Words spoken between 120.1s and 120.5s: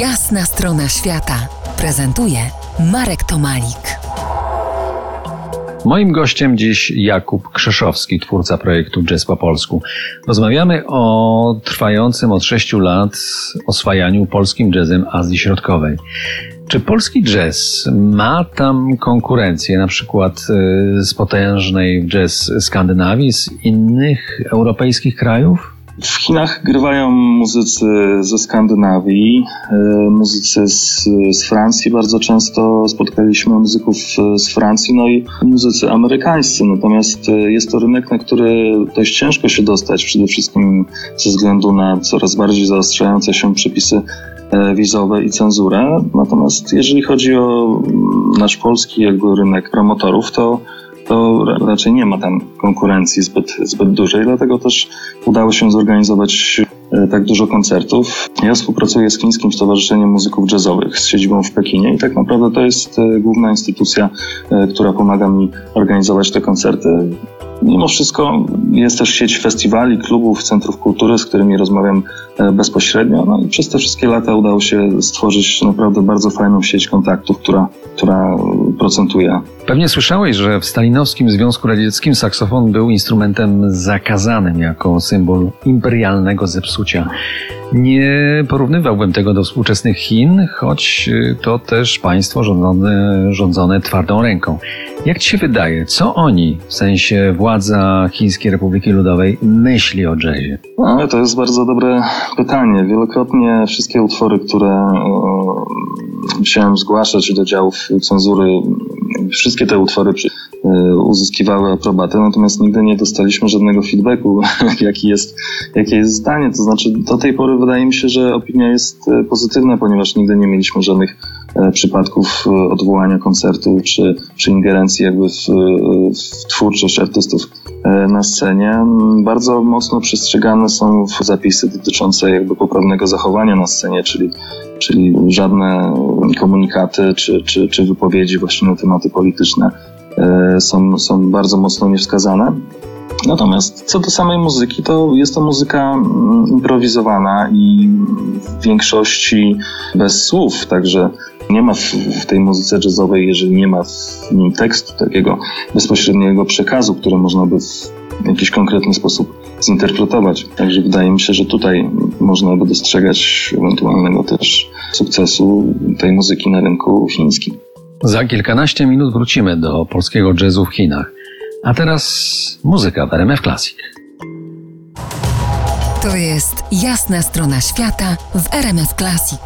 nigdy nie